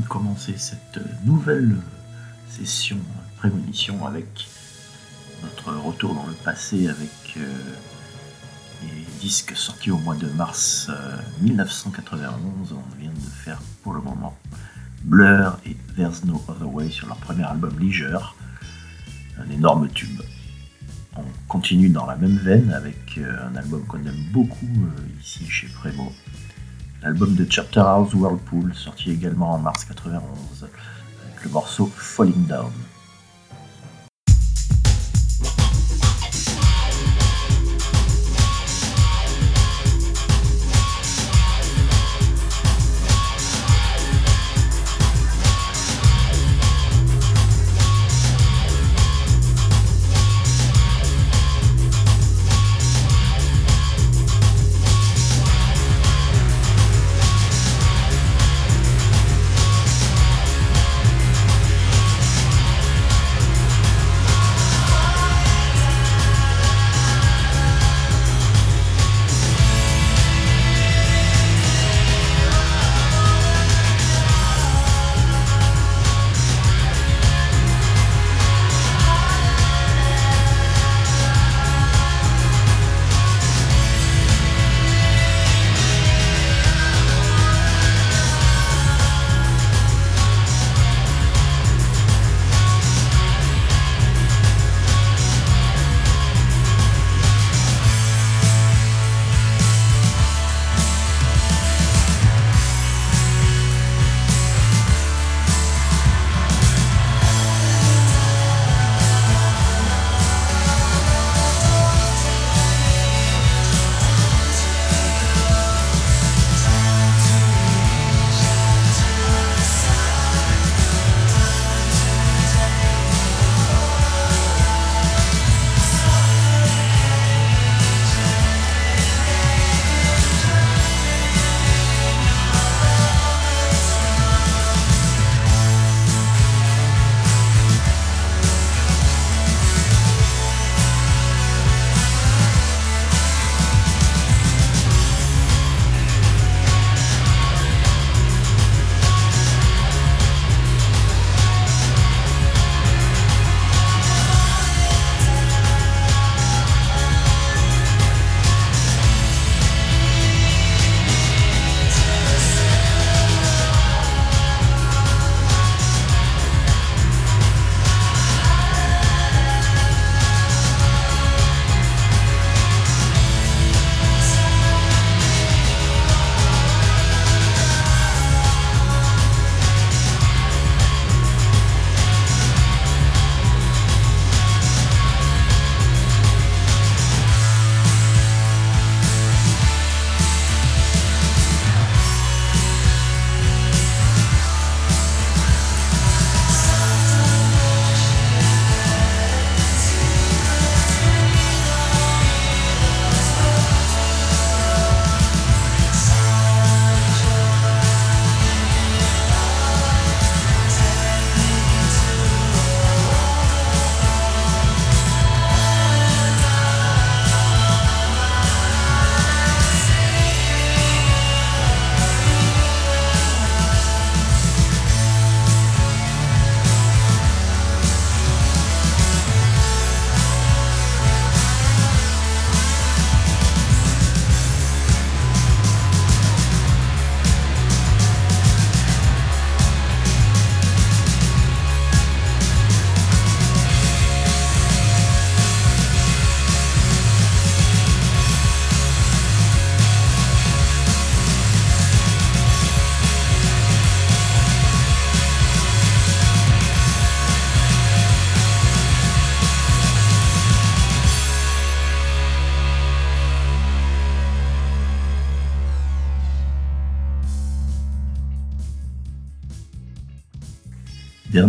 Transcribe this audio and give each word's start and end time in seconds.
de 0.00 0.06
commencer 0.06 0.54
cette 0.56 0.98
nouvelle 1.24 1.76
session 2.48 2.98
prémonition 3.36 4.06
avec 4.06 4.48
notre 5.42 5.72
retour 5.74 6.14
dans 6.14 6.26
le 6.26 6.34
passé 6.34 6.88
avec 6.88 7.10
euh, 7.36 7.46
les 8.82 9.06
disques 9.20 9.56
sortis 9.56 9.90
au 9.90 9.98
mois 9.98 10.16
de 10.16 10.28
mars 10.28 10.90
1991. 11.40 12.72
On 12.72 13.00
vient 13.00 13.10
de 13.10 13.30
faire 13.44 13.60
pour 13.82 13.94
le 13.94 14.00
moment 14.00 14.36
Blur 15.02 15.58
et 15.64 15.76
There's 15.96 16.24
No 16.24 16.42
Other 16.48 16.68
Way 16.68 16.90
sur 16.90 17.06
leur 17.06 17.16
premier 17.16 17.44
album 17.44 17.78
Leisure, 17.78 18.36
un 19.38 19.50
énorme 19.50 19.88
tube. 19.88 20.20
On 21.16 21.24
continue 21.48 21.88
dans 21.88 22.06
la 22.06 22.16
même 22.16 22.36
veine 22.36 22.72
avec 22.72 23.18
euh, 23.18 23.48
un 23.48 23.56
album 23.56 23.84
qu'on 23.86 23.98
aime 23.98 24.24
beaucoup 24.32 24.68
ici 25.20 25.46
chez 25.48 25.66
Prémo, 25.68 26.12
l'album 27.02 27.34
de 27.34 27.46
Chapter 27.48 27.80
House 27.80 28.14
Whirlpool, 28.14 28.74
sorti 28.74 29.10
également 29.10 29.52
en 29.52 29.58
mars 29.58 29.84
91, 29.84 30.22
avec 30.62 31.44
le 31.44 31.50
morceau 31.50 31.90
Falling 31.96 32.46
Down. 32.46 32.70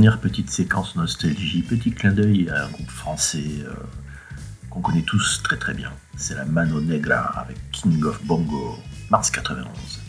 Petite 0.10 0.50
séquence 0.50 0.96
nostalgie, 0.96 1.62
petit 1.62 1.92
clin 1.92 2.12
d'œil 2.12 2.50
à 2.50 2.66
un 2.66 2.70
groupe 2.70 2.90
français 2.90 3.44
euh, 3.60 3.74
qu'on 4.72 4.82
connaît 4.82 5.04
tous 5.04 5.42
très 5.44 5.58
très 5.58 5.76
bien. 5.76 5.92
C'est 6.18 6.34
la 6.34 6.46
Mano 6.46 6.82
Negra 6.82 7.20
avec 7.40 7.58
King 7.72 8.04
of 8.06 8.24
Bongo, 8.26 8.78
mars 9.12 9.30
91. 9.30 10.01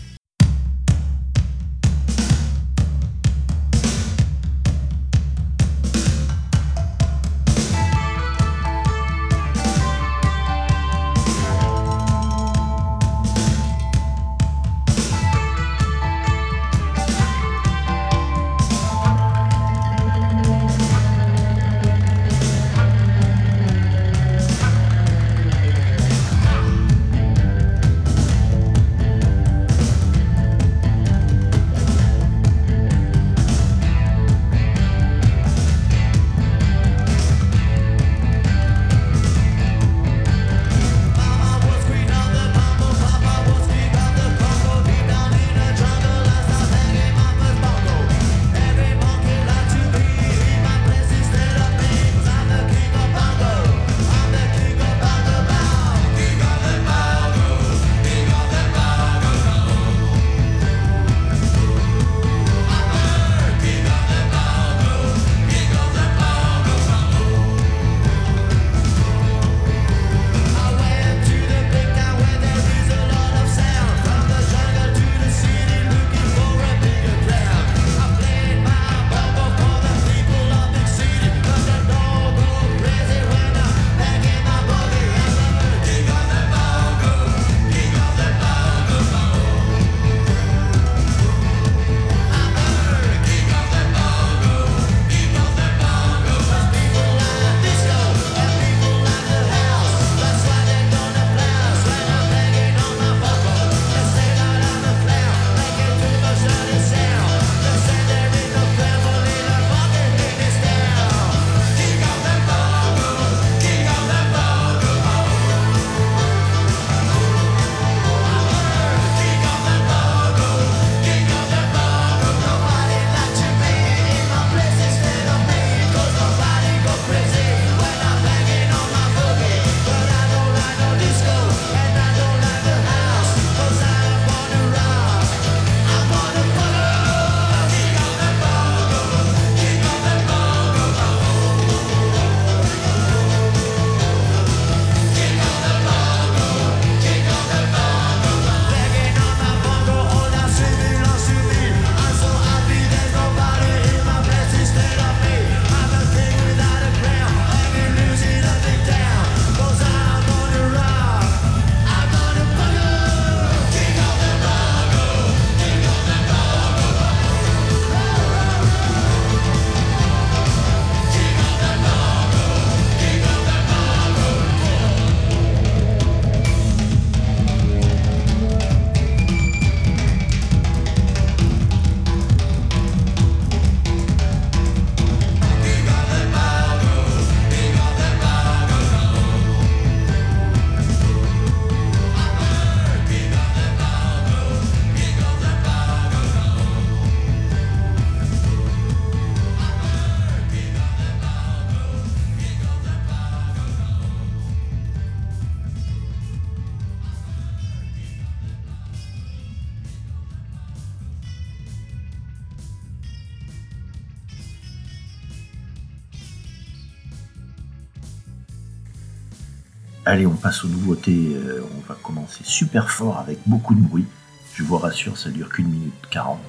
Allez, 220.05 220.27
on 220.27 220.35
passe 220.35 220.65
aux 220.65 220.69
nouveautés. 220.69 221.37
Euh, 221.37 221.63
on 221.77 221.81
va 221.89 221.97
commencer 222.03 222.43
super 222.43 222.91
fort 222.91 223.19
avec 223.19 223.39
beaucoup 223.47 223.75
de 223.75 223.81
bruit. 223.81 224.07
Je 224.55 224.65
vous 224.65 224.77
rassure, 224.77 225.17
ça 225.17 225.31
dure 225.31 225.49
qu'une 225.49 225.69
minute 225.69 225.95
40. 226.11 226.41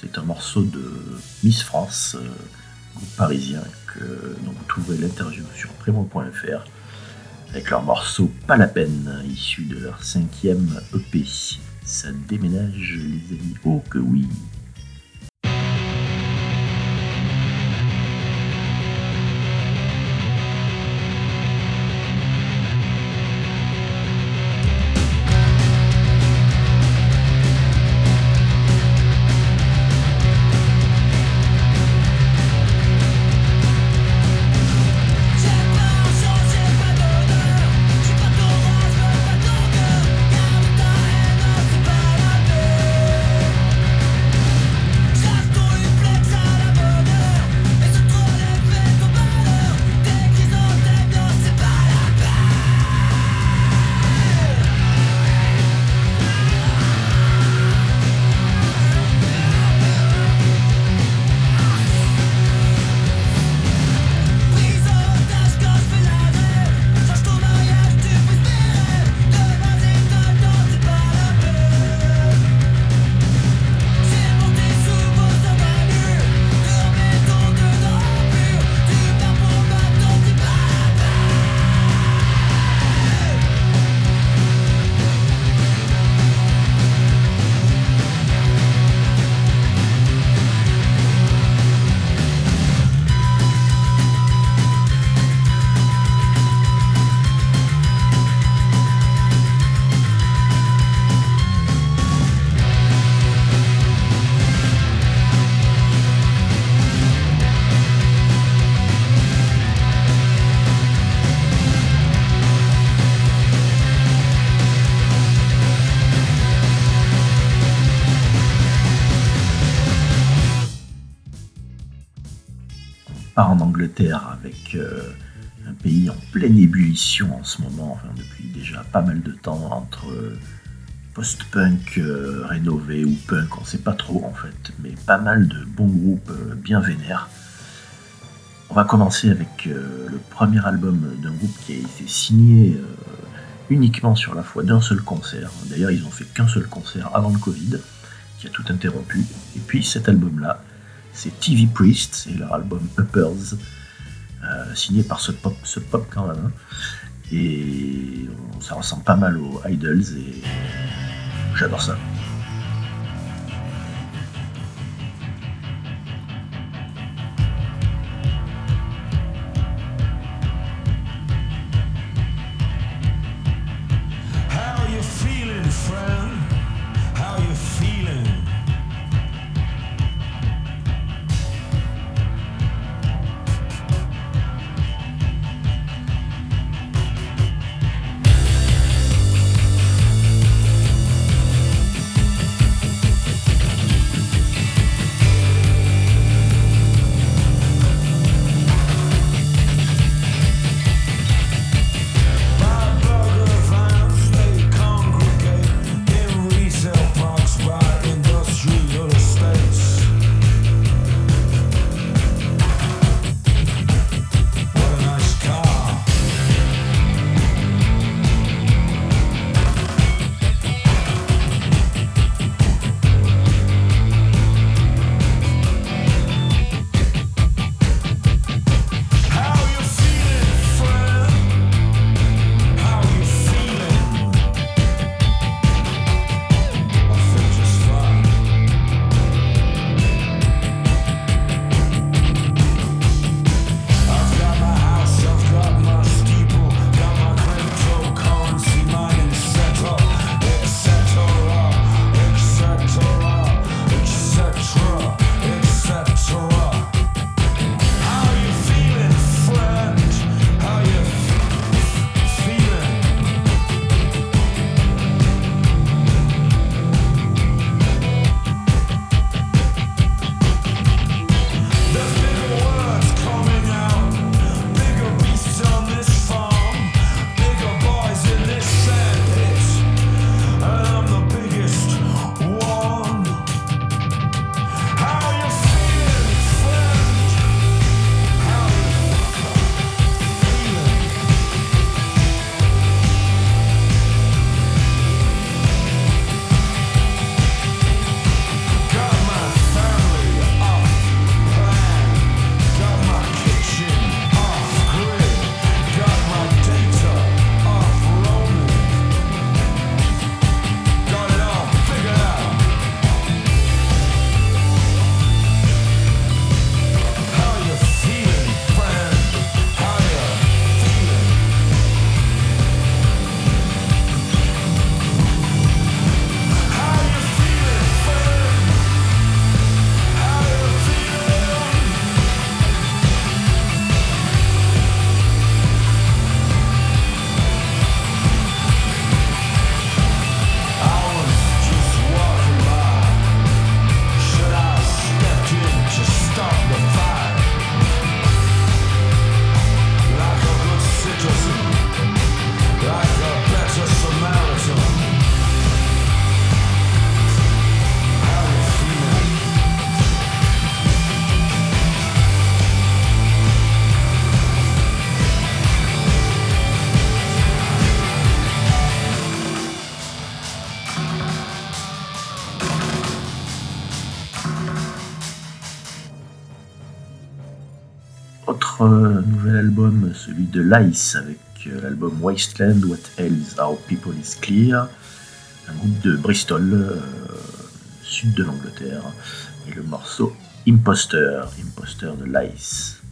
C'est 0.00 0.18
un 0.18 0.22
morceau 0.22 0.62
de 0.62 0.92
Miss 1.44 1.62
France, 1.62 2.16
euh, 2.20 2.28
groupe 2.96 3.16
parisien, 3.16 3.62
que, 3.86 4.36
dont 4.44 4.50
vous 4.50 4.64
trouverez 4.66 4.98
l'interview 4.98 5.44
sur 5.54 5.70
primo.fr, 5.74 6.64
avec 7.50 7.70
leur 7.70 7.84
morceau 7.84 8.32
Pas 8.48 8.56
la 8.56 8.66
peine, 8.66 9.22
issu 9.30 9.62
de 9.62 9.78
leur 9.78 10.02
cinquième 10.02 10.80
EP. 10.92 11.24
Ça 11.84 12.08
déménage, 12.28 12.98
les 12.98 13.36
amis. 13.36 13.54
Oh 13.64 13.80
que 13.88 13.98
oui! 13.98 14.26
En 123.44 123.60
Angleterre 123.60 124.30
avec 124.32 124.74
euh, 124.74 125.02
un 125.68 125.72
pays 125.74 126.08
en 126.08 126.16
pleine 126.32 126.58
ébullition 126.58 127.38
en 127.38 127.44
ce 127.44 127.60
moment, 127.62 127.92
enfin 127.92 128.08
depuis 128.16 128.48
déjà 128.48 128.82
pas 128.92 129.02
mal 129.02 129.22
de 129.22 129.32
temps, 129.32 129.72
entre 129.72 130.10
euh, 130.10 130.38
post-punk 131.14 131.98
euh, 131.98 132.44
rénové 132.46 133.04
ou 133.04 133.14
punk, 133.26 133.60
on 133.60 133.64
sait 133.64 133.78
pas 133.78 133.92
trop 133.92 134.24
en 134.24 134.32
fait, 134.32 134.72
mais 134.82 134.94
pas 135.06 135.18
mal 135.18 135.48
de 135.48 135.64
bons 135.64 135.86
groupes 135.86 136.32
bien 136.56 136.80
vénères. 136.80 137.28
On 138.70 138.74
va 138.74 138.84
commencer 138.84 139.30
avec 139.30 139.66
le 139.66 140.18
premier 140.30 140.64
album 140.66 141.00
d'un 141.22 141.30
groupe 141.30 141.56
qui 141.64 141.74
a 141.74 141.76
été 141.76 142.04
signé 142.08 142.76
uniquement 143.70 144.16
sur 144.16 144.34
la 144.34 144.42
foi 144.42 144.64
d'un 144.64 144.80
seul 144.80 145.00
concert. 145.02 145.52
D'ailleurs, 145.66 145.92
ils 145.92 146.04
ont 146.04 146.10
fait 146.10 146.24
qu'un 146.24 146.48
seul 146.48 146.66
concert 146.66 147.14
avant 147.14 147.30
le 147.30 147.38
Covid, 147.38 147.78
qui 148.40 148.48
a 148.48 148.50
tout 148.50 148.64
interrompu. 148.68 149.24
Et 149.54 149.60
puis 149.60 149.84
cet 149.84 150.08
album-là, 150.08 150.64
c'est 151.16 151.40
TV 151.40 151.66
Priest, 151.66 152.14
c'est 152.14 152.38
leur 152.38 152.52
album 152.52 152.86
Uppers, 152.98 153.56
euh, 154.44 154.74
signé 154.74 155.02
par 155.02 155.18
ce 155.20 155.32
pop, 155.32 155.56
ce 155.64 155.80
quand 155.80 156.28
même. 156.28 156.46
Hein. 156.46 156.52
Et 157.32 158.28
ça 158.60 158.74
ressemble 158.74 159.02
pas 159.02 159.16
mal 159.16 159.36
aux 159.38 159.60
Idols 159.66 160.04
et 160.16 160.42
j'adore 161.56 161.82
ça. 161.82 161.96
De 380.56 380.62
Lice 380.62 381.16
avec 381.16 381.38
euh, 381.66 381.82
l'album 381.82 382.18
Wasteland, 382.22 382.82
What 382.86 382.96
Else 383.18 383.56
Our 383.58 383.76
People 383.86 384.14
Is 384.18 384.36
Clear, 384.40 384.88
un 385.68 385.74
groupe 385.74 386.00
de 386.00 386.16
Bristol, 386.16 386.72
euh, 386.72 386.96
sud 388.02 388.32
de 388.32 388.44
l'Angleterre, 388.44 389.02
et 389.68 389.74
le 389.74 389.82
morceau 389.82 390.34
Imposter, 390.66 391.42
Imposter 391.62 392.10
de 392.18 392.24
Lice. 392.24 393.02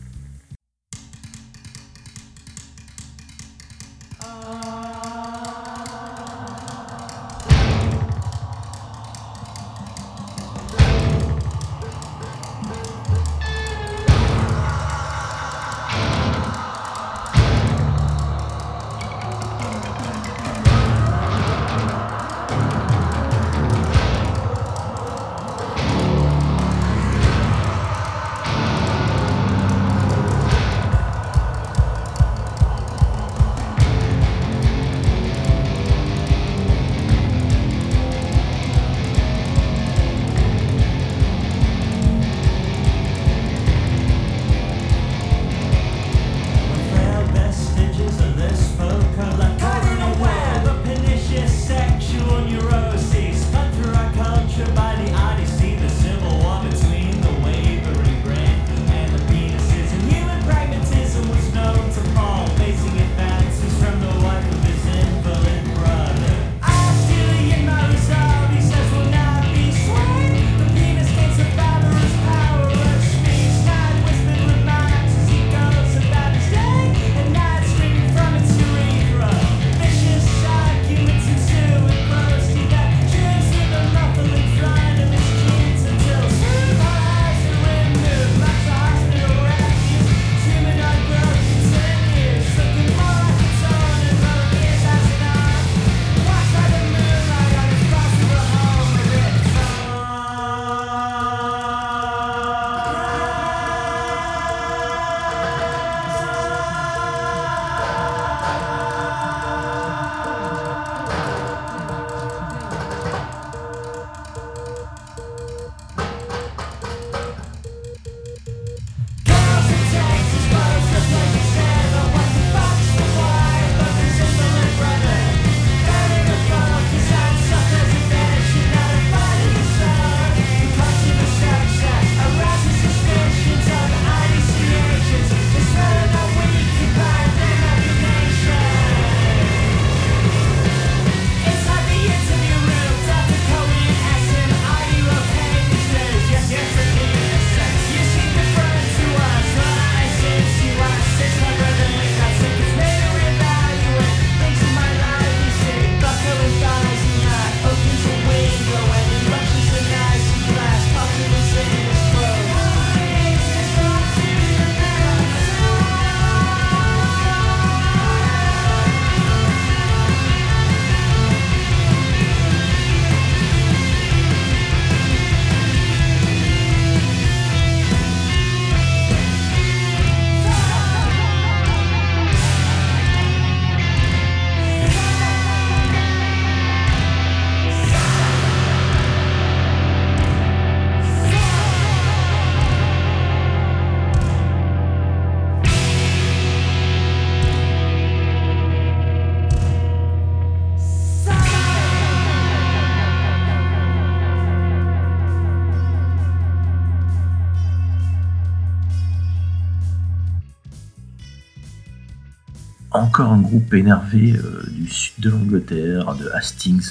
Groupe 213.55 213.75
énervé 213.75 214.33
euh, 214.33 214.65
du 214.69 214.89
sud 214.89 215.15
de 215.21 215.31
l'Angleterre, 215.31 216.17
de 216.17 216.29
Hastings, 216.31 216.91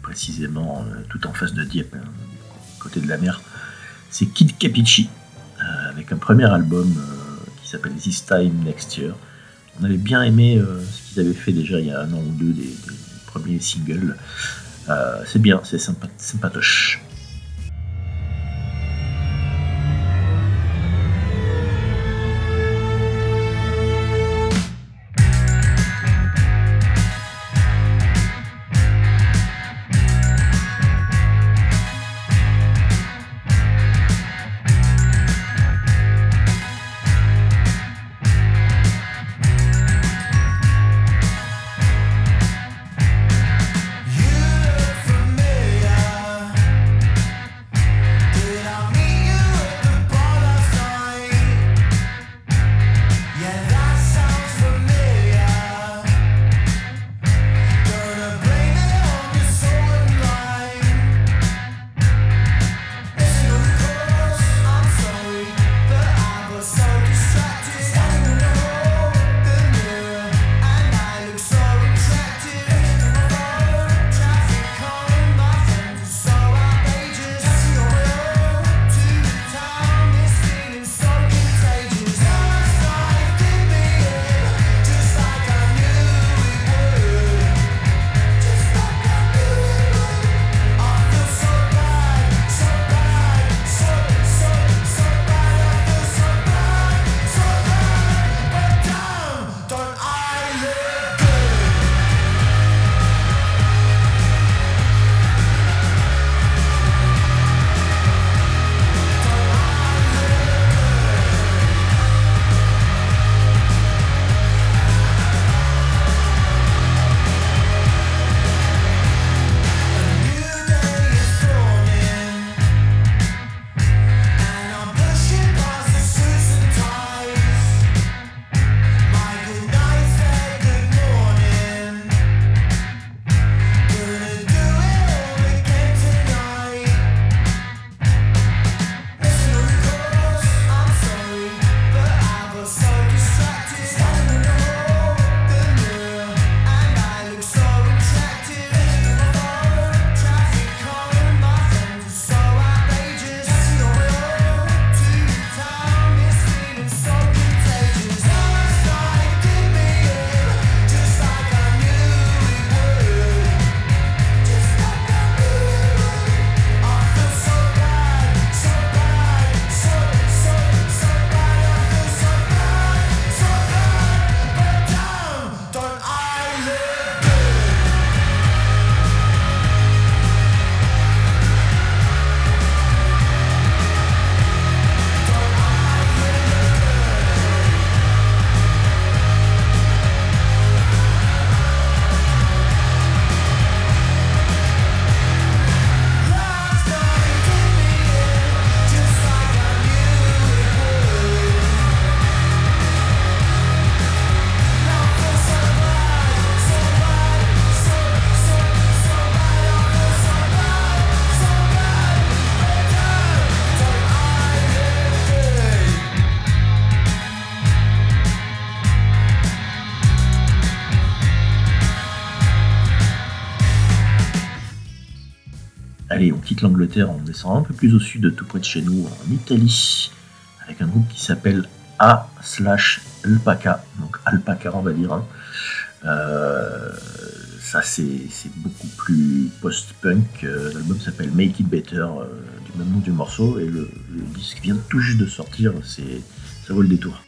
précisément 0.00 0.82
euh, 0.82 1.02
tout 1.10 1.26
en 1.26 1.34
face 1.34 1.52
de 1.52 1.62
Dieppe, 1.62 1.94
hein, 1.94 2.08
côté 2.78 3.00
de 3.00 3.06
la 3.06 3.18
mer. 3.18 3.42
C'est 4.08 4.24
Kid 4.24 4.56
Capici, 4.56 5.10
euh, 5.60 5.90
avec 5.90 6.10
un 6.10 6.16
premier 6.16 6.46
album 6.46 6.90
qui 7.60 7.68
s'appelle 7.68 7.92
This 7.96 8.24
Time 8.24 8.64
Next 8.64 8.96
Year. 8.96 9.14
On 9.78 9.84
avait 9.84 9.98
bien 9.98 10.22
aimé 10.22 10.58
ce 10.90 11.02
qu'ils 11.02 11.20
avaient 11.20 11.34
fait 11.34 11.52
déjà 11.52 11.78
il 11.80 11.86
y 11.86 11.90
a 11.90 12.00
un 12.00 12.12
an 12.14 12.22
ou 12.26 12.32
deux, 12.32 12.54
des, 12.54 12.74
premiers 13.26 13.60
singles. 13.60 14.16
c'est 15.26 15.42
bien, 15.42 15.60
c'est 15.64 15.78
sympatoche. 15.78 17.02
On 227.02 227.08
quitte 227.08 227.08
l'Angleterre, 227.08 227.10
on 227.10 227.22
descend 227.24 227.58
un 227.58 227.62
peu 227.62 227.74
plus 227.74 227.94
au 227.94 228.00
sud, 228.00 228.34
tout 228.36 228.44
près 228.44 228.60
de 228.60 228.64
chez 228.64 228.82
nous, 228.82 229.06
en 229.06 229.32
Italie, 229.32 230.10
avec 230.64 230.80
un 230.80 230.86
groupe 230.86 231.08
qui 231.08 231.20
s'appelle 231.20 231.68
A 231.98 232.28
slash 232.42 233.00
Alpaca, 233.24 233.84
donc 233.98 234.16
Alpaca 234.24 234.70
on 234.74 234.82
va 234.82 234.92
dire. 234.92 235.12
Hein. 235.12 235.24
Euh, 236.04 236.90
ça 237.60 237.80
c'est 237.82 238.28
beaucoup 238.56 238.88
plus 238.98 239.50
post-punk. 239.60 240.44
Euh, 240.44 240.72
l'album 240.74 241.00
s'appelle 241.00 241.30
Make 241.32 241.60
It 241.60 241.68
Better, 241.68 241.96
euh, 241.96 242.26
du 242.64 242.78
même 242.78 242.92
nom 242.92 242.98
du 242.98 243.12
morceau, 243.12 243.58
et 243.58 243.66
le, 243.66 243.90
le 244.12 244.22
disque 244.36 244.60
vient 244.62 244.76
tout 244.88 245.00
juste 245.00 245.18
de 245.18 245.26
sortir, 245.26 245.72
ça 245.84 246.74
vaut 246.74 246.82
le 246.82 246.88
détour. 246.88 247.24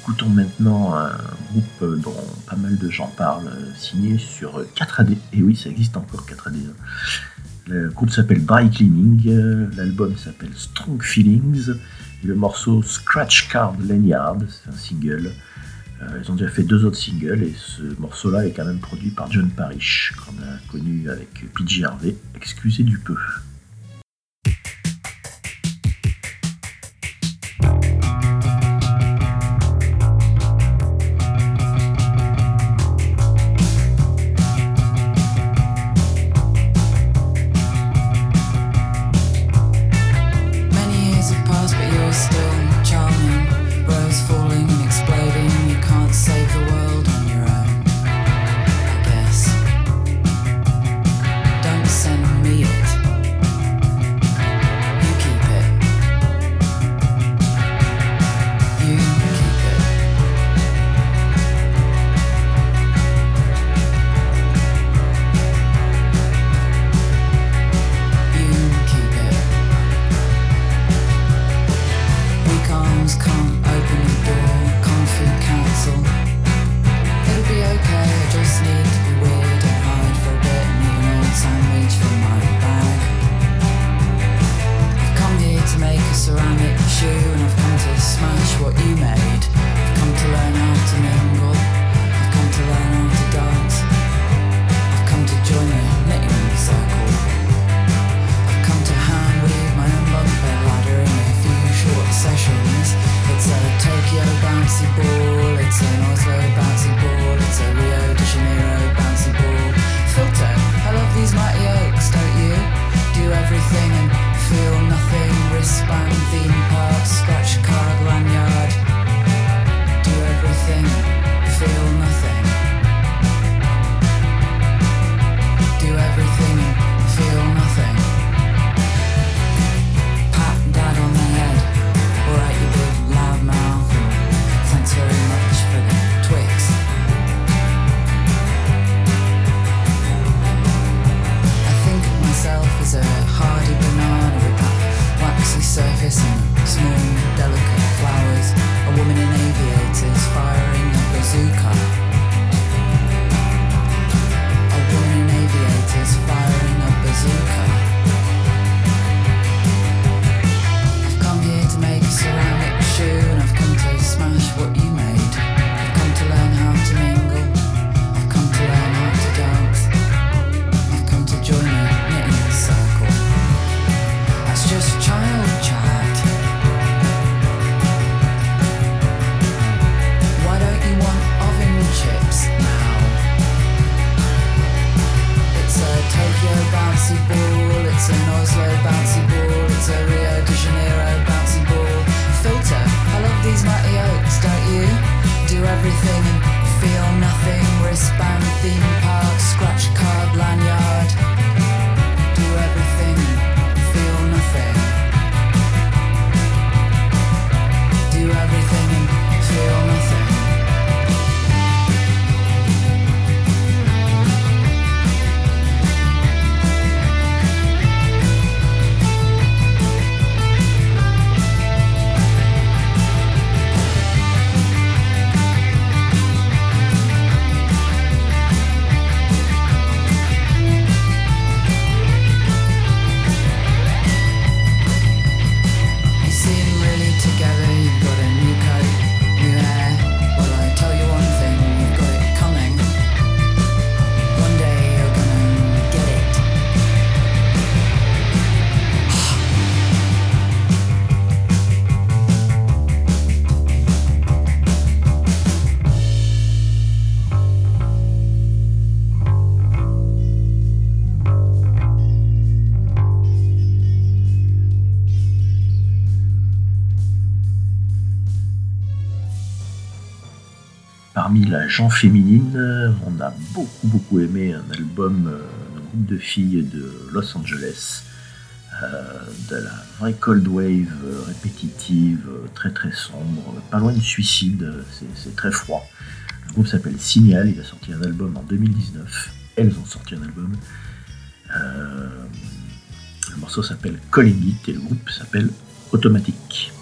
Écoutons 0.00 0.28
maintenant 0.30 0.94
un 0.94 1.12
groupe 1.50 2.00
dont 2.02 2.16
pas 2.46 2.56
mal 2.56 2.76
de 2.78 2.90
gens 2.90 3.12
parlent, 3.16 3.50
signé 3.76 4.18
sur 4.18 4.64
4AD. 4.74 5.16
Et 5.32 5.42
oui, 5.42 5.54
ça 5.54 5.68
existe 5.68 5.96
encore 5.96 6.26
4AD. 6.26 6.54
Hein. 6.54 6.74
Le 7.66 7.88
groupe 7.90 8.10
s'appelle 8.10 8.44
Dry 8.44 8.70
Cleaning, 8.70 9.70
l'album 9.76 10.16
s'appelle 10.16 10.50
Strong 10.56 11.02
Feelings, 11.02 11.74
le 12.24 12.34
morceau 12.34 12.82
Scratch 12.82 13.48
Card 13.48 13.74
Lanyard, 13.86 14.38
c'est 14.48 14.70
un 14.70 14.76
single. 14.76 15.30
Euh, 16.02 16.20
ils 16.22 16.30
ont 16.30 16.34
déjà 16.34 16.50
fait 16.50 16.62
deux 16.62 16.84
autres 16.84 16.96
singles 16.96 17.42
et 17.42 17.54
ce 17.54 17.82
morceau-là 18.00 18.46
est 18.46 18.52
quand 18.52 18.64
même 18.64 18.78
produit 18.78 19.10
par 19.10 19.30
John 19.30 19.50
Parrish, 19.50 20.14
qu'on 20.16 20.32
a 20.42 20.56
connu 20.70 21.10
avec 21.10 21.44
PJ 21.54 21.82
Harvey. 21.84 22.16
Excusez 22.34 22.84
du 22.84 22.98
peu. 22.98 23.16
La 271.50 271.66
genre 271.66 271.92
féminine, 271.92 272.94
on 273.06 273.20
a 273.20 273.34
beaucoup 273.54 273.88
beaucoup 273.88 274.20
aimé 274.20 274.54
un 274.54 274.70
album 274.72 275.26
euh, 275.26 275.38
d'un 275.74 275.80
groupe 275.80 276.06
de 276.06 276.16
filles 276.16 276.62
de 276.62 276.92
Los 277.12 277.36
Angeles, 277.36 278.04
euh, 278.82 279.02
de 279.50 279.56
la 279.56 279.84
vraie 279.98 280.14
cold 280.14 280.46
wave 280.46 280.86
euh, 281.04 281.22
répétitive, 281.26 282.28
très 282.54 282.70
très 282.70 282.92
sombre, 282.92 283.60
pas 283.70 283.78
loin 283.78 283.92
du 283.92 284.00
suicide, 284.00 284.72
c'est 285.16 285.34
très 285.34 285.50
froid. 285.50 285.84
Le 286.46 286.52
groupe 286.52 286.68
s'appelle 286.68 286.98
Signal, 286.98 287.50
il 287.50 287.60
a 287.60 287.64
sorti 287.64 287.92
un 287.92 288.02
album 288.02 288.36
en 288.36 288.42
2019, 288.44 289.34
elles 289.56 289.74
ont 289.76 289.86
sorti 289.86 290.14
un 290.14 290.22
album. 290.22 290.52
le 291.52 293.36
morceau 293.38 293.62
s'appelle 293.62 293.98
Calling 294.12 294.44
It 294.44 294.68
et 294.68 294.72
le 294.72 294.80
groupe 294.80 295.10
s'appelle 295.10 295.48
Automatique. 295.92 296.72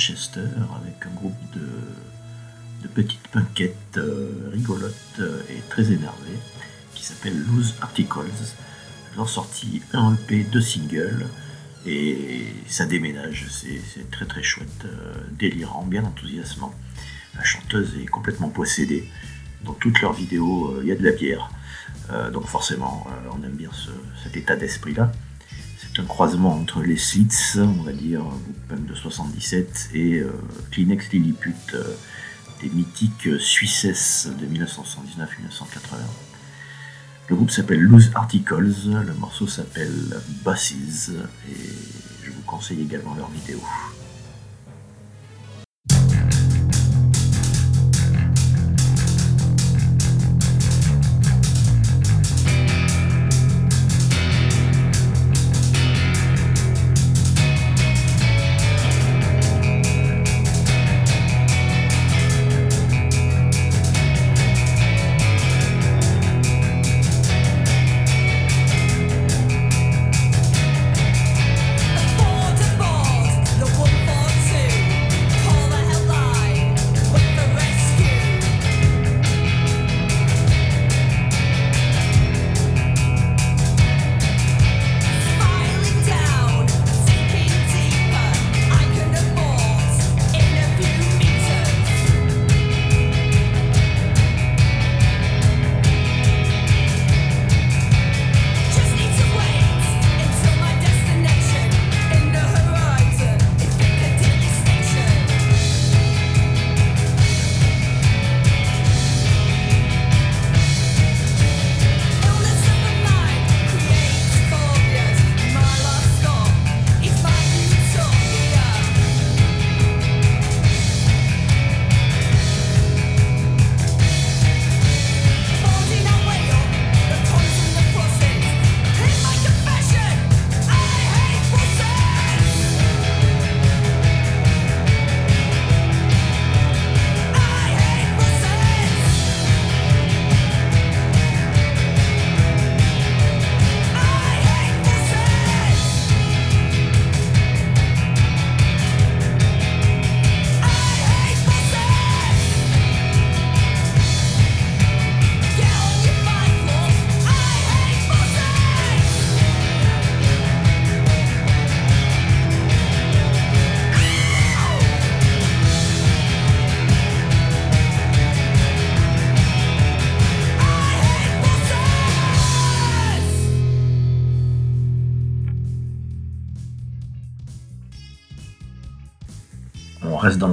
Manchester 0.00 0.48
avec 0.80 1.04
un 1.06 1.14
groupe 1.14 1.36
de, 1.52 1.68
de 2.82 2.88
petites 2.88 3.28
punkettes 3.28 3.98
euh, 3.98 4.30
rigolotes 4.50 4.94
euh, 5.18 5.42
et 5.50 5.60
très 5.68 5.92
énervées 5.92 6.38
qui 6.94 7.04
s'appelle 7.04 7.38
Loose 7.38 7.74
Articles. 7.82 8.20
Ils 9.14 9.20
ont 9.20 9.26
sorti 9.26 9.82
un 9.92 10.14
EP, 10.14 10.44
deux 10.44 10.62
singles 10.62 11.26
et 11.84 12.46
ça 12.66 12.86
déménage, 12.86 13.46
c'est 13.50 14.10
très 14.10 14.24
très 14.24 14.42
chouette, 14.42 14.86
euh, 14.86 15.12
délirant, 15.32 15.84
bien 15.84 16.02
enthousiasmant. 16.04 16.74
La 17.34 17.44
chanteuse 17.44 17.94
est 18.02 18.06
complètement 18.06 18.48
possédée. 18.48 19.06
Dans 19.66 19.74
toutes 19.74 20.00
leurs 20.00 20.14
vidéos, 20.14 20.80
il 20.80 20.88
y 20.88 20.92
a 20.92 20.96
de 20.96 21.04
la 21.04 21.12
bière. 21.12 21.50
donc 22.32 22.46
forcément, 22.46 23.06
on 23.30 23.44
aime 23.44 23.52
bien 23.52 23.68
cet 24.24 24.34
état 24.34 24.56
d'esprit-là 24.56 25.12
un 25.98 26.04
croisement 26.04 26.54
entre 26.54 26.82
les 26.82 26.96
Slits, 26.96 27.58
on 27.58 27.82
va 27.82 27.92
dire, 27.92 28.22
groupe 28.68 28.86
de 28.86 28.94
77, 28.94 29.90
et 29.94 30.20
euh, 30.20 30.32
Kleenex 30.70 31.10
Lilliput, 31.10 31.54
euh, 31.74 31.82
des 32.62 32.68
mythiques 32.68 33.28
Suissesses 33.38 34.28
de 34.38 34.46
1979-1980. 34.46 35.26
Le 37.28 37.36
groupe 37.36 37.50
s'appelle 37.50 37.80
Loose 37.80 38.10
Articles, 38.14 38.54
le 38.58 39.14
morceau 39.14 39.46
s'appelle 39.46 40.20
Bosses, 40.44 41.10
et 41.48 41.56
je 42.24 42.30
vous 42.30 42.42
conseille 42.46 42.82
également 42.82 43.14
leur 43.14 43.30
vidéo. 43.30 43.60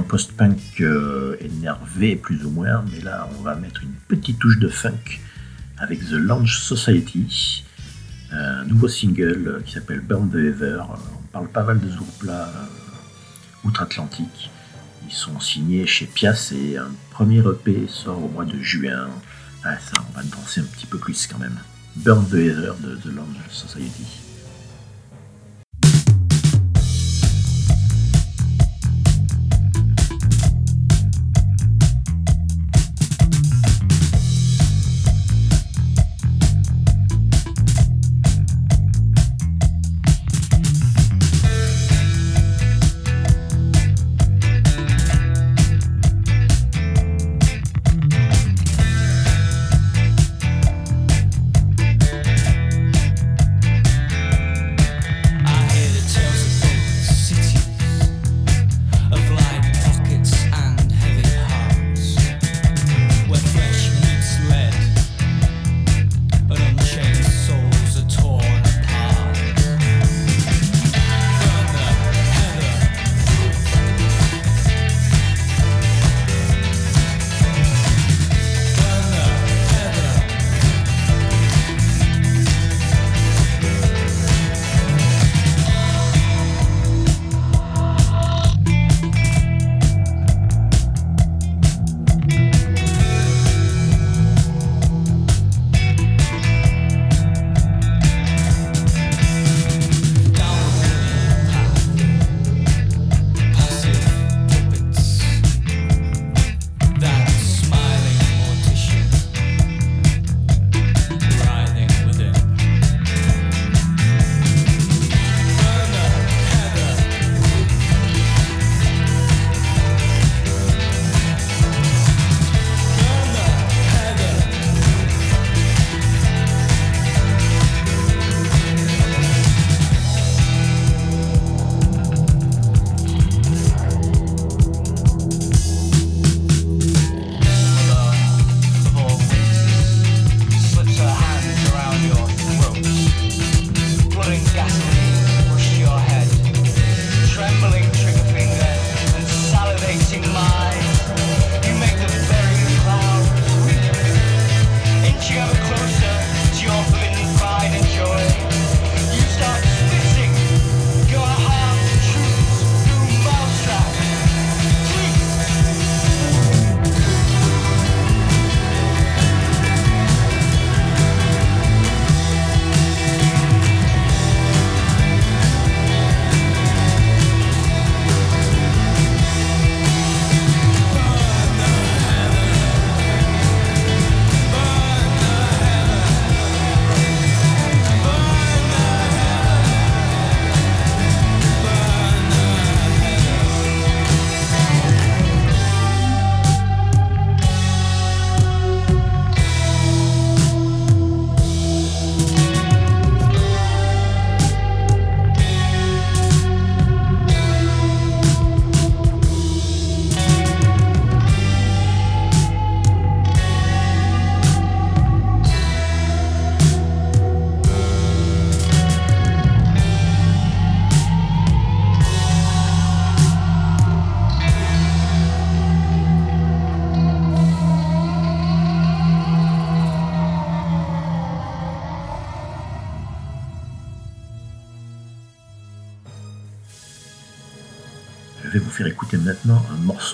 Post-punk 0.08 0.80
euh, 0.80 1.36
énervé 1.40 2.16
plus 2.16 2.44
ou 2.44 2.50
moins, 2.50 2.84
mais 2.90 3.00
là 3.00 3.28
on 3.38 3.42
va 3.42 3.54
mettre 3.54 3.82
une 3.82 3.92
petite 4.08 4.38
touche 4.38 4.58
de 4.58 4.68
funk 4.68 5.20
avec 5.76 6.00
The 6.00 6.12
Lounge 6.12 6.58
Society, 6.58 7.64
un 8.32 8.64
nouveau 8.64 8.88
single 8.88 9.44
euh, 9.46 9.60
qui 9.60 9.74
s'appelle 9.74 10.00
Burn 10.00 10.30
the 10.30 10.36
Ever. 10.36 10.82
On 11.16 11.22
parle 11.32 11.48
pas 11.48 11.62
mal 11.62 11.78
de 11.78 11.90
ce 11.90 11.96
groupe-là 11.96 12.48
euh, 12.48 13.68
outre-Atlantique. 13.68 14.50
Ils 15.06 15.14
sont 15.14 15.38
signés 15.40 15.86
chez 15.86 16.06
Pias 16.06 16.52
et 16.52 16.78
un 16.78 16.90
premier 17.10 17.38
EP 17.38 17.86
sort 17.88 18.22
au 18.22 18.28
mois 18.28 18.44
de 18.44 18.58
juin. 18.60 19.08
Ah, 19.64 19.78
ça, 19.78 20.04
on 20.08 20.16
va 20.16 20.22
danser 20.24 20.60
un 20.60 20.64
petit 20.64 20.86
peu 20.86 20.98
plus 20.98 21.26
quand 21.26 21.38
même. 21.38 21.58
Burn 21.96 22.26
the 22.28 22.34
Ever 22.34 22.72
de 22.80 22.96
The 22.96 23.14
Lounge 23.14 23.36
Society. 23.50 24.27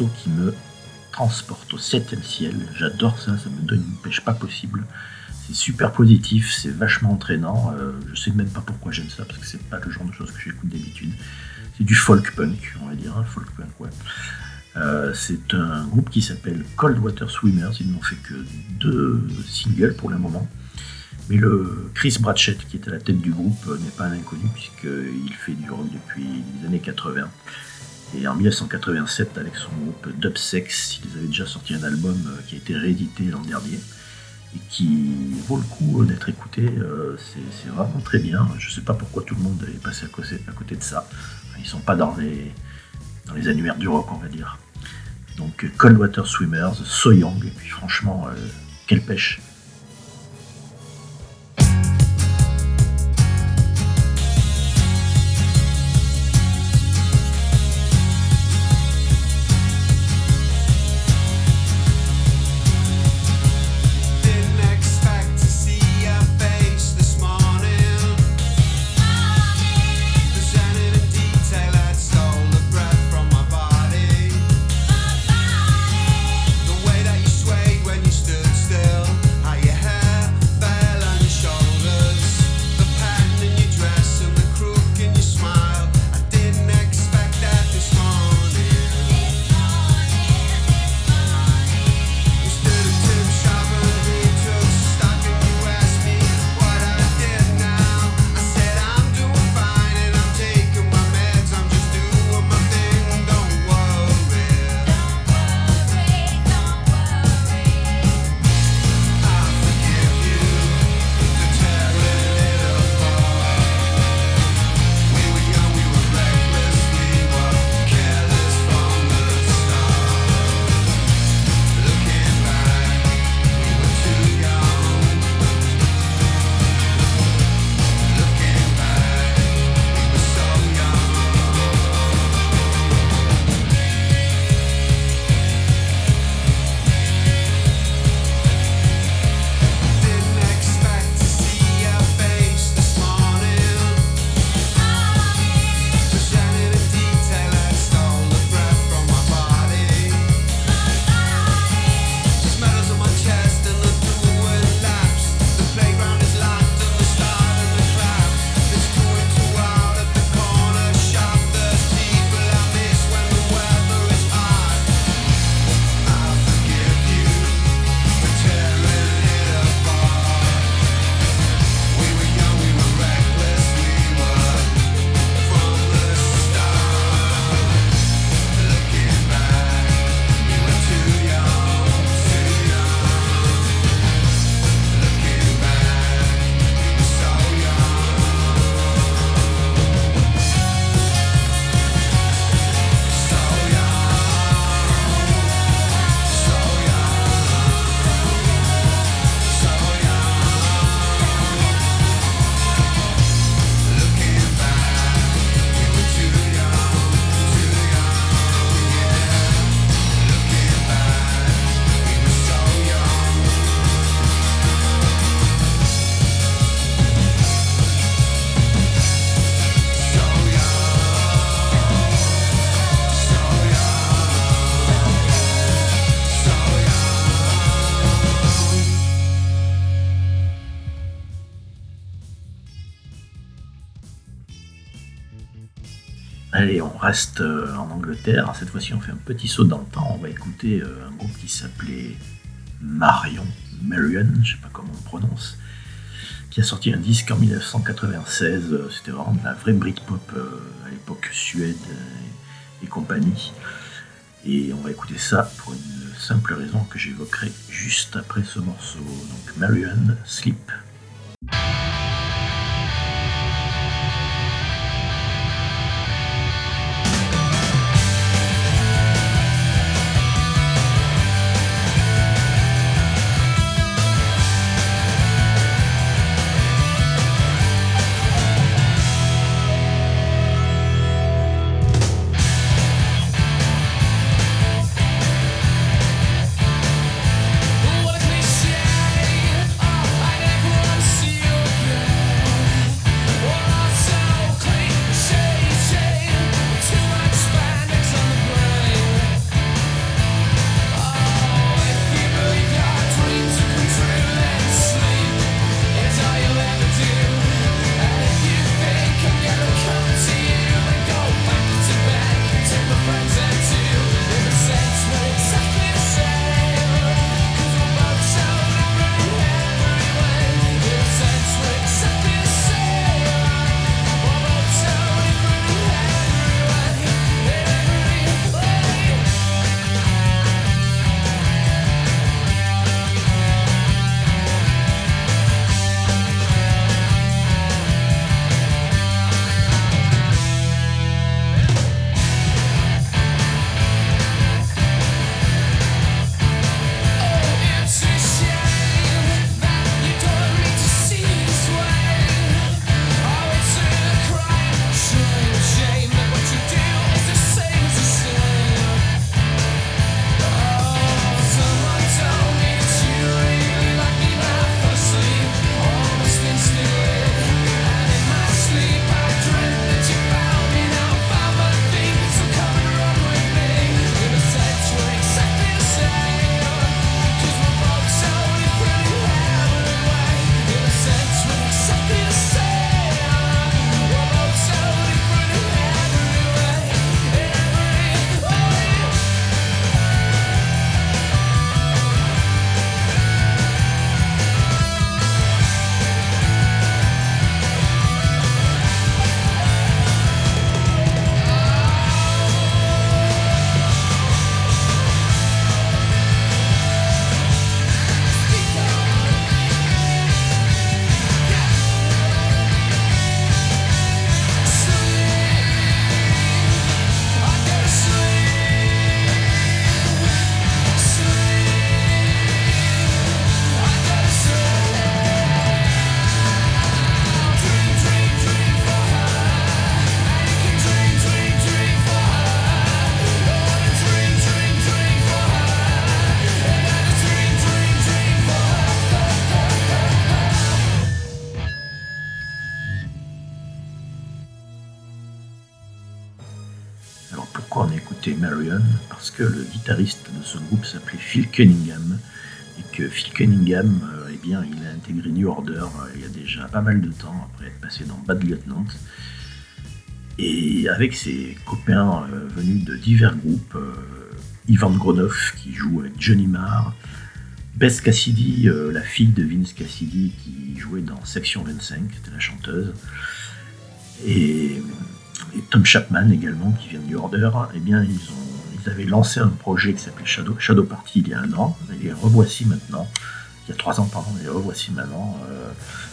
Qui 0.03 0.31
me 0.31 0.55
transporte 1.13 1.73
au 1.73 1.79
septième 1.79 2.23
ciel. 2.23 2.55
J'adore 2.77 3.19
ça, 3.19 3.39
ça 3.39 3.49
me 3.49 3.67
donne 3.67 3.85
une 3.87 3.97
pêche 4.03 4.21
pas 4.21 4.35
possible. 4.35 4.85
C'est 5.47 5.55
super 5.55 5.93
positif, 5.93 6.53
c'est 6.53 6.71
vachement 6.71 7.13
entraînant. 7.13 7.73
Euh, 7.79 7.93
je 8.13 8.21
sais 8.21 8.31
même 8.33 8.49
pas 8.49 8.63
pourquoi 8.65 8.93
j'aime 8.93 9.11
ça, 9.11 9.25
parce 9.25 9.39
que 9.39 9.47
c'est 9.47 9.63
pas 9.63 9.79
le 9.79 9.91
genre 9.91 10.05
de 10.05 10.13
choses 10.13 10.33
que 10.33 10.41
j'écoute 10.41 10.69
d'habitude. 10.69 11.13
C'est 11.77 11.85
du 11.85 11.95
folk 11.95 12.35
punk, 12.35 12.75
on 12.83 12.89
va 12.89 12.95
dire, 12.95 13.17
hein, 13.17 13.25
folk 13.25 13.51
punk, 13.53 13.69
ouais. 13.79 13.91
Euh, 14.77 15.13
c'est 15.15 15.55
un 15.55 15.85
groupe 15.85 16.11
qui 16.11 16.21
s'appelle 16.21 16.65
Cold 16.77 16.99
Water 16.99 17.31
Swimmers. 17.31 17.77
Ils 17.81 17.93
n'ont 17.93 18.03
fait 18.03 18.17
que 18.17 18.35
deux 18.81 19.23
singles 19.47 19.95
pour 19.95 20.11
le 20.11 20.19
moment. 20.19 20.49
Mais 21.29 21.37
le 21.37 21.91
Chris 21.95 22.17
Bratchett, 22.21 22.59
qui 22.69 22.77
est 22.77 22.89
à 22.89 22.91
la 22.91 22.99
tête 22.99 23.21
du 23.21 23.31
groupe, 23.31 23.67
n'est 23.67 23.91
pas 23.97 24.05
un 24.05 24.13
inconnu, 24.13 24.45
puisqu'il 24.53 25.33
fait 25.33 25.53
du 25.53 25.71
rock 25.71 25.87
depuis 25.93 26.27
les 26.61 26.67
années 26.67 26.81
80. 26.81 27.31
Et 28.21 28.29
en 28.29 28.35
1987, 28.35 29.39
avec 29.39 29.57
son 29.57 29.71
groupe 29.71 30.19
Dubsex, 30.19 31.01
ils 31.05 31.19
avaient 31.19 31.27
déjà 31.27 31.47
sorti 31.47 31.75
un 31.75 31.83
album 31.83 32.17
euh, 32.27 32.41
qui 32.47 32.55
a 32.57 32.59
été 32.59 32.77
réédité 32.77 33.25
l'an 33.25 33.41
dernier 33.41 33.81
et 34.55 34.61
qui 34.71 35.35
vaut 35.47 35.57
le 35.57 35.63
coup 35.63 36.05
d'être 36.05 36.29
écouté. 36.29 36.63
Euh, 36.79 37.17
c'est 37.19 37.69
vraiment 37.71 38.01
très 38.05 38.19
bien. 38.19 38.49
Je 38.59 38.69
ne 38.69 38.73
sais 38.73 38.83
pas 38.83 38.95
pourquoi 38.95 39.23
tout 39.23 39.35
le 39.35 39.43
monde 39.43 39.67
est 39.69 39.83
passé 39.83 40.07
à 40.07 40.09
côté, 40.09 40.77
de 40.77 40.83
ça. 40.83 41.09
Ils 41.59 41.63
ne 41.63 41.67
sont 41.67 41.81
pas 41.81 41.97
dans 41.97 42.17
les, 42.17 43.49
annuaires 43.49 43.77
du 43.77 43.89
rock, 43.89 44.07
on 44.13 44.19
va 44.19 44.29
dire. 44.29 44.59
Donc 45.37 45.67
Cold 45.77 45.99
Water 45.99 46.27
Swimmers, 46.27 46.75
So 46.85 47.11
Young, 47.11 47.45
et 47.45 47.51
puis 47.51 47.69
franchement, 47.69 48.29
euh, 48.29 48.35
quelle 48.87 49.03
pêche 49.03 49.41
Allez, 236.57 236.81
on 236.81 236.97
reste 236.97 237.41
euh, 237.41 237.75
en 237.75 237.91
Angleterre. 237.91 238.55
Cette 238.57 238.71
fois-ci, 238.71 238.95
on 238.95 239.01
fait 239.01 239.11
un 239.11 239.17
petit 239.17 239.49
saut 239.49 239.65
dans 239.65 239.79
le 239.79 239.87
temps. 239.87 240.15
On 240.15 240.19
va 240.19 240.29
écouter 240.29 240.81
euh, 240.81 241.09
un 241.09 241.11
groupe 241.17 241.37
qui 241.37 241.49
s'appelait 241.49 242.17
Marion, 242.81 243.45
Marion, 243.83 244.29
je 244.41 244.53
sais 244.53 244.63
pas 244.63 244.69
comment 244.73 244.93
on 244.97 245.03
prononce, 245.03 245.59
qui 246.51 246.61
a 246.61 246.63
sorti 246.63 246.93
un 246.93 246.99
disque 246.99 247.33
en 247.33 247.37
1996. 247.39 248.83
C'était 248.97 249.11
vraiment 249.11 249.33
de 249.33 249.43
la 249.43 249.55
vraie 249.55 249.73
Britpop 249.73 250.33
euh, 250.37 250.61
à 250.87 250.91
l'époque 250.91 251.29
Suède 251.33 251.75
et, 252.85 252.87
compagnie. 252.87 253.53
Et 254.47 254.73
on 254.75 254.81
va 254.81 254.93
écouter 254.93 255.19
ça 255.19 255.51
pour 255.59 255.73
une 255.73 256.15
simple 256.17 256.55
raison 256.55 256.85
que 256.85 257.01
j'évoquerai 257.01 257.51
juste 257.69 258.15
après 258.15 258.45
ce 258.45 258.61
morceau. 258.61 259.01
Donc 259.01 259.57
Marion, 259.57 260.17
Sleep. 260.25 260.71
Euh, 453.85 454.31
eh 454.33 454.37
bien, 454.37 454.65
il 454.65 454.87
a 454.87 454.91
intégré 454.91 455.31
New 455.31 455.49
Order 455.49 455.73
euh, 455.73 456.09
il 456.15 456.23
y 456.23 456.25
a 456.25 456.29
déjà 456.29 456.65
pas 456.65 456.81
mal 456.81 457.01
de 457.01 457.11
temps, 457.11 457.49
après 457.53 457.67
être 457.67 457.81
passé 457.81 458.05
dans 458.05 458.19
Bad 458.27 458.43
Lieutenant. 458.43 458.85
Et 460.39 460.89
avec 460.89 461.15
ses 461.15 461.57
copains 461.65 462.25
euh, 462.33 462.49
venus 462.57 462.85
de 462.85 462.97
divers 462.97 463.37
groupes, 463.37 463.79
Ivan 464.69 464.91
Gronov 464.91 465.37
qui 465.57 465.73
joue 465.75 466.01
avec 466.01 466.15
Johnny 466.19 466.47
Marr, 466.47 466.95
Bess 467.77 468.01
Cassidy, 468.01 468.69
la 468.93 469.03
fille 469.03 469.33
de 469.33 469.43
Vince 469.43 469.73
Cassidy 469.73 470.33
qui 470.43 470.79
jouait 470.79 471.03
dans 471.03 471.23
Section 471.25 471.65
25, 471.65 471.99
était 471.99 472.31
la 472.33 472.39
chanteuse, 472.39 472.95
et 474.25 474.81
Tom 475.71 475.85
Chapman 475.85 476.31
également, 476.31 476.71
qui 476.73 476.89
vient 476.89 477.01
de 477.01 477.07
New 477.07 477.19
Order, 477.19 477.51
eh 477.75 477.81
bien, 477.81 478.05
ils, 478.05 478.19
avaient 478.89 479.05
lancé 479.05 479.41
un 479.41 479.49
projet 479.49 479.95
qui 479.95 480.03
s'appelait 480.03 480.27
Shadow, 480.27 480.57
Shadow 480.59 480.85
Party 480.85 481.21
il 481.21 481.29
y 481.29 481.35
a 481.35 481.41
un 481.41 481.53
an, 481.55 481.77
et 481.91 482.05
les 482.05 482.13
revoici 482.13 482.67
maintenant, 482.67 483.09
il 483.67 483.71
y 483.71 483.73
a 483.73 483.77
trois 483.77 483.99
ans, 484.01 484.07
pardon, 484.07 484.31
et 484.45 484.49
revoici 484.49 484.93
maintenant, 484.93 485.39
euh, 485.49 485.71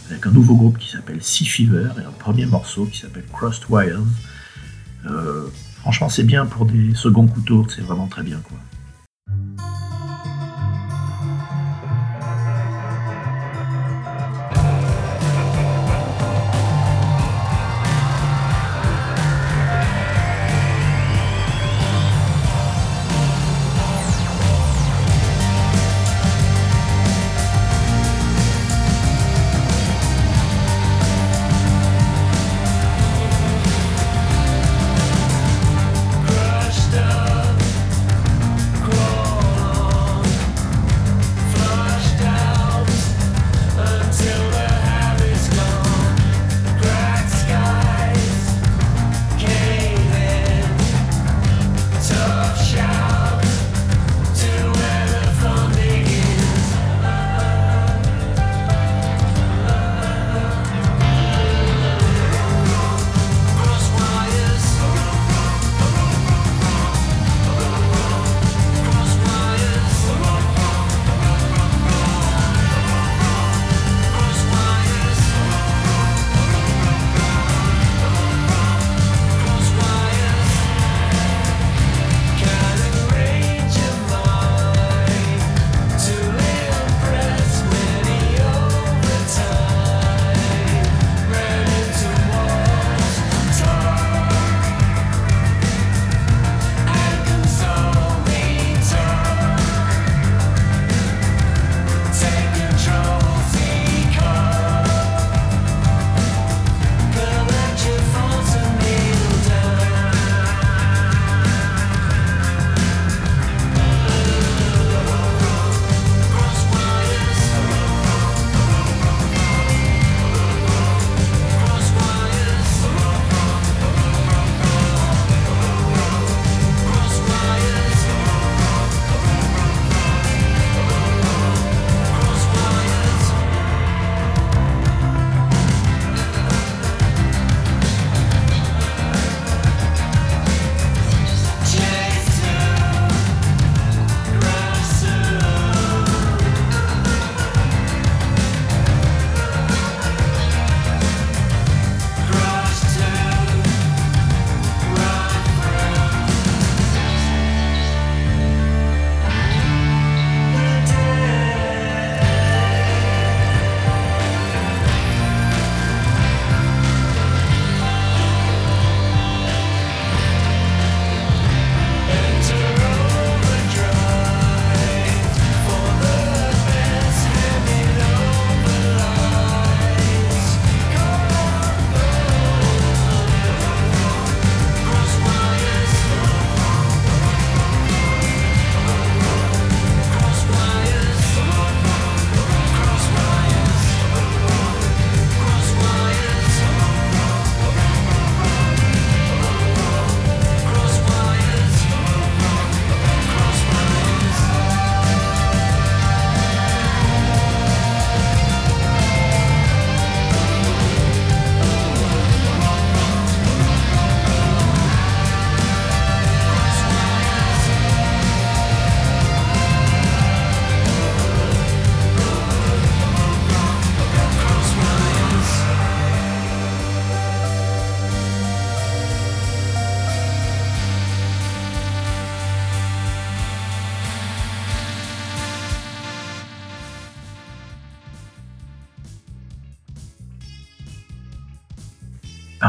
avec 0.10 0.26
un 0.26 0.32
nouveau 0.32 0.56
groupe 0.56 0.78
qui 0.78 0.90
s'appelle 0.90 1.22
Sea 1.22 1.46
Fever, 1.46 1.90
et 1.98 2.06
un 2.06 2.12
premier 2.12 2.46
morceau 2.46 2.86
qui 2.86 3.00
s'appelle 3.00 3.26
Crossed 3.32 3.64
Wires. 3.70 4.00
Euh, 5.06 5.48
franchement, 5.80 6.10
c'est 6.10 6.24
bien 6.24 6.46
pour 6.46 6.66
des 6.66 6.94
seconds 6.96 7.28
couteaux, 7.28 7.66
c'est 7.70 7.82
vraiment 7.82 8.08
très 8.08 8.24
bien, 8.24 8.40
quoi. 8.44 8.58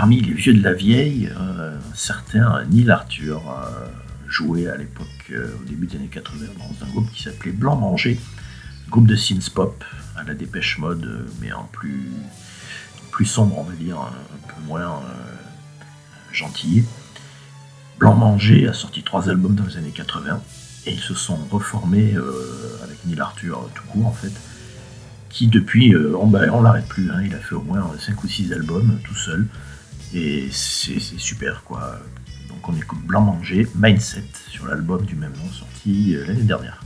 parmi 0.02 0.20
les 0.20 0.32
vieux 0.32 0.52
de 0.52 0.64
la 0.64 0.72
vieille, 0.72 1.30
euh, 1.38 1.78
certains 1.94 2.64
Neil 2.64 2.90
Arthur 2.90 3.40
euh, 3.48 3.86
jouait 4.26 4.66
à 4.66 4.76
l'époque, 4.76 5.06
euh, 5.30 5.46
au 5.60 5.64
début 5.64 5.86
des 5.86 5.94
années 5.94 6.08
80, 6.08 6.44
dans 6.58 6.84
un 6.84 6.90
groupe 6.90 7.08
qui 7.12 7.22
s'appelait 7.22 7.52
Blanc 7.52 7.76
Manger, 7.76 8.18
groupe 8.90 9.06
de 9.06 9.14
synth 9.14 9.50
pop 9.50 9.84
à 10.16 10.24
la 10.24 10.34
dépêche 10.34 10.78
mode, 10.78 11.04
euh, 11.04 11.24
mais 11.40 11.52
en 11.52 11.68
plus, 11.70 12.08
plus 13.12 13.26
sombre, 13.26 13.56
on 13.60 13.62
va 13.62 13.74
dire, 13.76 13.96
un 13.96 14.48
peu 14.48 14.60
moins 14.66 14.80
euh, 14.80 15.84
gentil. 16.32 16.84
Blanc 18.00 18.16
Manger 18.16 18.66
a 18.66 18.72
sorti 18.72 19.04
trois 19.04 19.28
albums 19.28 19.54
dans 19.54 19.66
les 19.66 19.76
années 19.76 19.92
80 19.94 20.42
et 20.86 20.94
ils 20.94 20.98
se 20.98 21.14
sont 21.14 21.38
reformés 21.48 22.16
avec 22.82 23.06
Neil 23.06 23.20
Arthur 23.20 23.70
tout 23.72 23.84
court 23.92 24.06
en 24.06 24.12
fait 24.12 24.32
qui 25.28 25.46
depuis, 25.46 25.94
on, 25.96 26.26
bah, 26.26 26.40
on 26.52 26.60
l'arrête 26.60 26.88
plus, 26.88 27.08
hein. 27.12 27.22
il 27.24 27.32
a 27.36 27.38
fait 27.38 27.54
au 27.54 27.62
moins 27.62 27.88
5 27.96 28.24
ou 28.24 28.26
6 28.26 28.52
albums 28.52 28.98
tout 29.04 29.14
seul. 29.14 29.46
Et 30.14 30.48
c'est 30.50 31.00
super, 31.00 31.62
quoi. 31.64 31.98
Donc 32.48 32.68
on 32.68 32.76
écoute 32.76 33.00
Blanc 33.04 33.22
Manger, 33.22 33.66
Mindset, 33.74 34.24
sur 34.48 34.66
l'album 34.66 35.04
du 35.04 35.14
même 35.16 35.32
nom 35.32 35.50
sorti 35.50 36.14
euh, 36.14 36.26
l'année 36.26 36.42
dernière. 36.42 36.81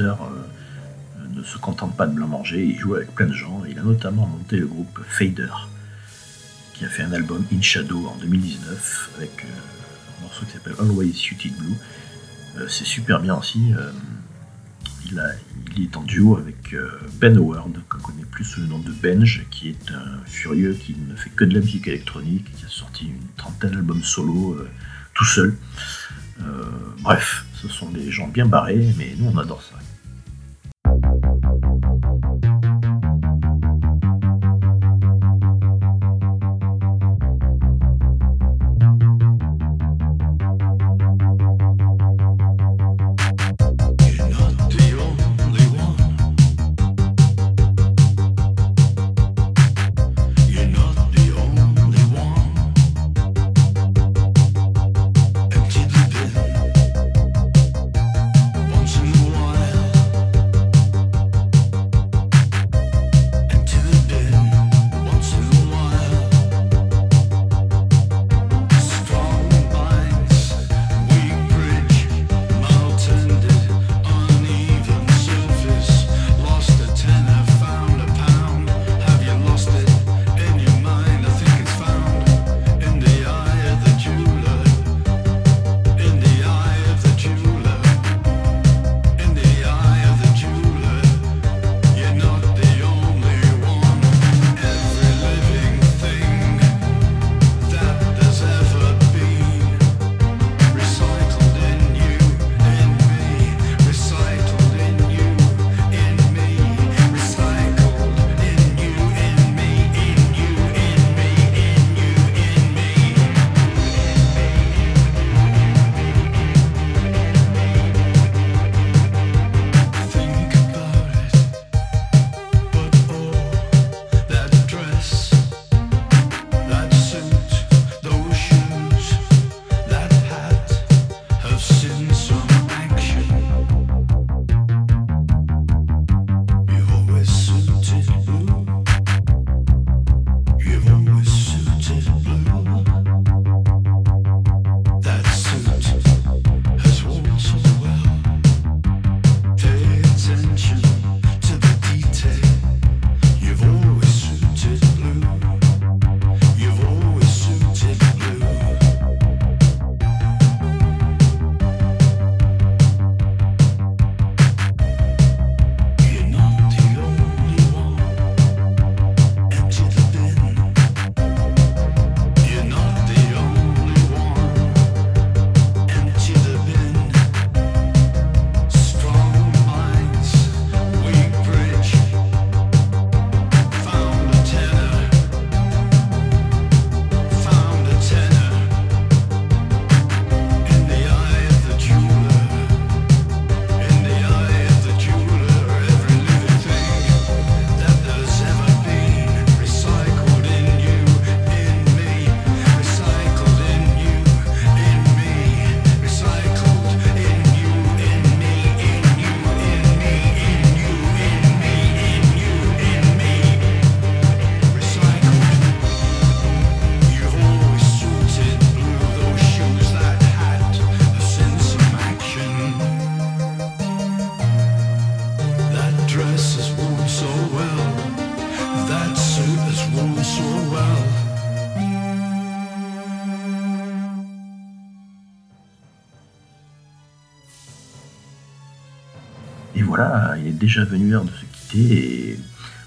Euh, 0.00 0.14
ne 1.34 1.42
se 1.42 1.58
contente 1.58 1.96
pas 1.96 2.06
de 2.06 2.12
blanc 2.12 2.28
manger, 2.28 2.64
il 2.64 2.78
joue 2.78 2.94
avec 2.94 3.12
plein 3.14 3.26
de 3.26 3.32
gens. 3.32 3.62
Il 3.68 3.78
a 3.78 3.82
notamment 3.82 4.26
monté 4.26 4.56
le 4.56 4.66
groupe 4.66 5.00
Fader, 5.08 5.50
qui 6.74 6.84
a 6.84 6.88
fait 6.88 7.02
un 7.02 7.12
album 7.12 7.44
In 7.52 7.60
Shadow 7.60 8.06
en 8.06 8.16
2019 8.16 9.10
avec 9.16 9.44
euh, 9.44 10.18
un 10.18 10.22
morceau 10.22 10.44
qui 10.46 10.52
s'appelle 10.52 10.74
Always 10.78 11.12
Suited 11.12 11.56
Blue. 11.56 11.74
Euh, 12.58 12.68
c'est 12.68 12.84
super 12.84 13.20
bien 13.20 13.34
aussi. 13.36 13.72
Il, 15.76 15.82
est 15.82 15.96
en 15.96 16.02
duo 16.02 16.36
avec 16.36 16.74
Ben 17.20 17.36
Howard, 17.36 17.72
qu'on 17.88 17.98
connaît 17.98 18.24
plus 18.24 18.44
sous 18.44 18.60
le 18.60 18.66
nom 18.66 18.78
de 18.78 18.90
Benj, 18.90 19.44
qui 19.50 19.70
est 19.70 19.90
un 19.90 20.24
furieux 20.24 20.74
qui 20.74 20.96
ne 20.96 21.14
fait 21.14 21.30
que 21.30 21.44
de 21.44 21.54
la 21.54 21.60
musique 21.60 21.88
électronique, 21.88 22.46
qui 22.56 22.64
a 22.64 22.68
sorti 22.68 23.06
une 23.06 23.28
trentaine 23.36 23.72
d'albums 23.72 24.02
solo 24.02 24.56
tout 25.14 25.24
seul 25.24 25.56
bref, 27.00 27.44
ce 27.54 27.68
sont 27.68 27.90
des 27.90 28.10
gens 28.10 28.28
bien 28.28 28.46
barrés, 28.46 28.92
mais 28.96 29.14
nous 29.18 29.30
on 29.34 29.38
adore 29.38 29.62
ça. 29.62 29.76
Venu 240.82 241.10
l'heure 241.10 241.24
de 241.24 241.30
se 241.30 241.44
quitter 241.44 242.32
et 242.32 242.40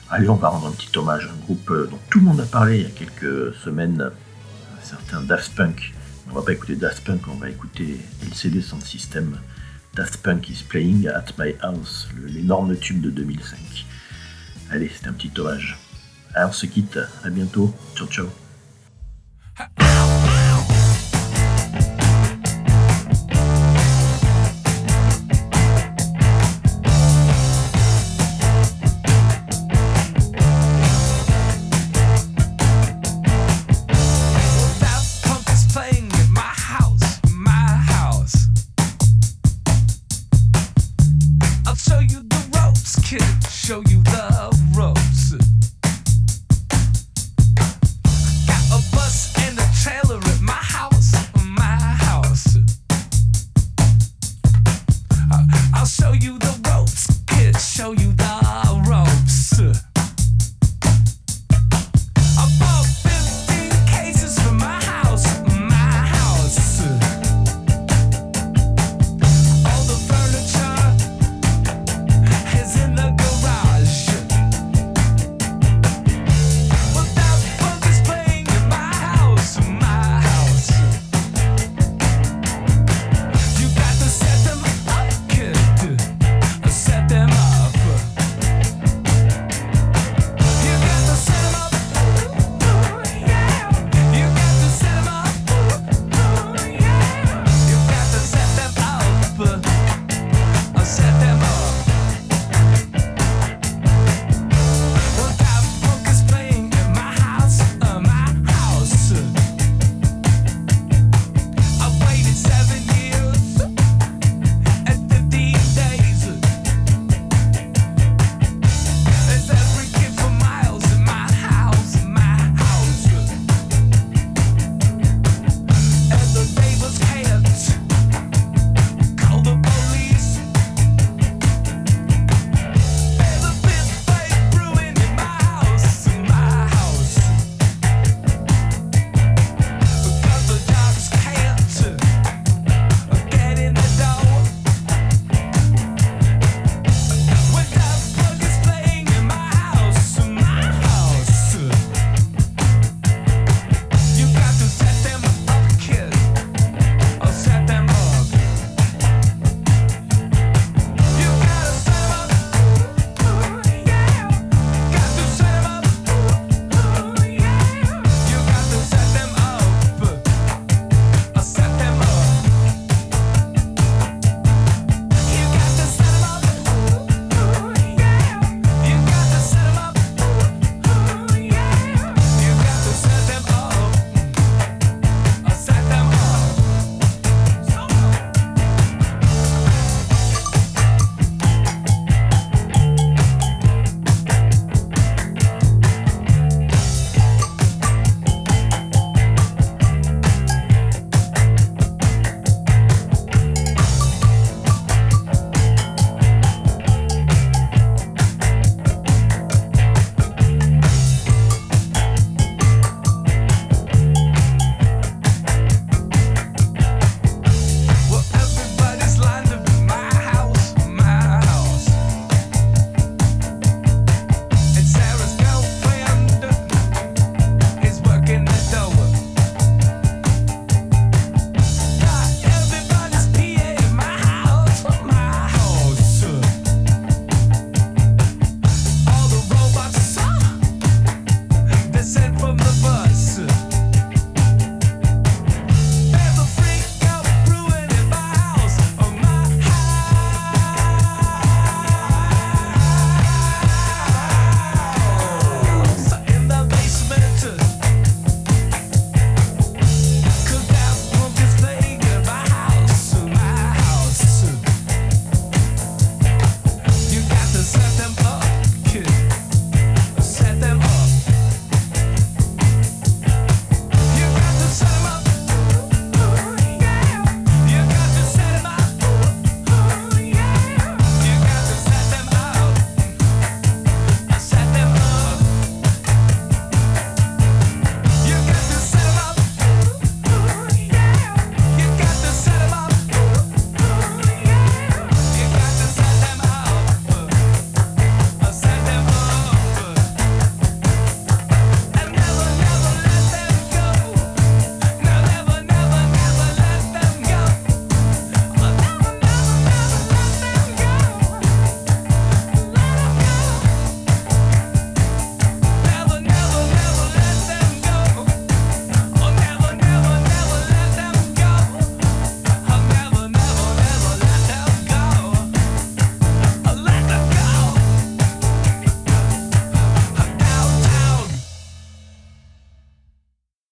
allez, 0.10 0.28
on 0.30 0.36
va 0.36 0.50
rendre 0.50 0.68
un 0.68 0.72
petit 0.72 0.96
hommage 0.98 1.26
à 1.26 1.32
un 1.32 1.38
groupe 1.38 1.70
euh, 1.72 1.88
dont 1.90 2.00
tout 2.10 2.20
le 2.20 2.26
monde 2.26 2.42
a 2.42 2.46
parlé 2.46 2.78
il 2.78 2.84
y 2.84 2.86
a 2.86 2.90
quelques 2.90 3.56
semaines, 3.56 4.02
un 4.02 4.86
certain 4.86 5.22
Daft 5.22 5.56
Punk. 5.56 5.94
On 6.30 6.34
va 6.34 6.42
pas 6.42 6.52
écouter 6.52 6.76
Daft 6.76 7.04
Punk, 7.06 7.28
on 7.30 7.36
va 7.36 7.50
écouter 7.50 8.00
LCD 8.24 8.62
Sound 8.62 8.84
System. 8.84 9.40
Daft 9.96 10.18
Punk 10.18 10.50
is 10.50 10.64
playing 10.68 11.08
at 11.08 11.26
my 11.38 11.56
house, 11.62 12.08
l'énorme 12.28 12.76
tube 12.78 13.02
de 13.02 13.10
2005. 13.10 13.58
Allez, 14.70 14.92
c'est 14.94 15.08
un 15.08 15.14
petit 15.14 15.32
hommage. 15.40 15.78
Alors 16.34 16.50
on 16.50 16.54
se 16.54 16.66
quitte, 16.66 17.00
à 17.24 17.30
bientôt, 17.30 17.74
ciao 17.96 18.08
ciao. 18.08 18.47
show 57.78 57.92
you 57.92 58.12
the 58.14 58.27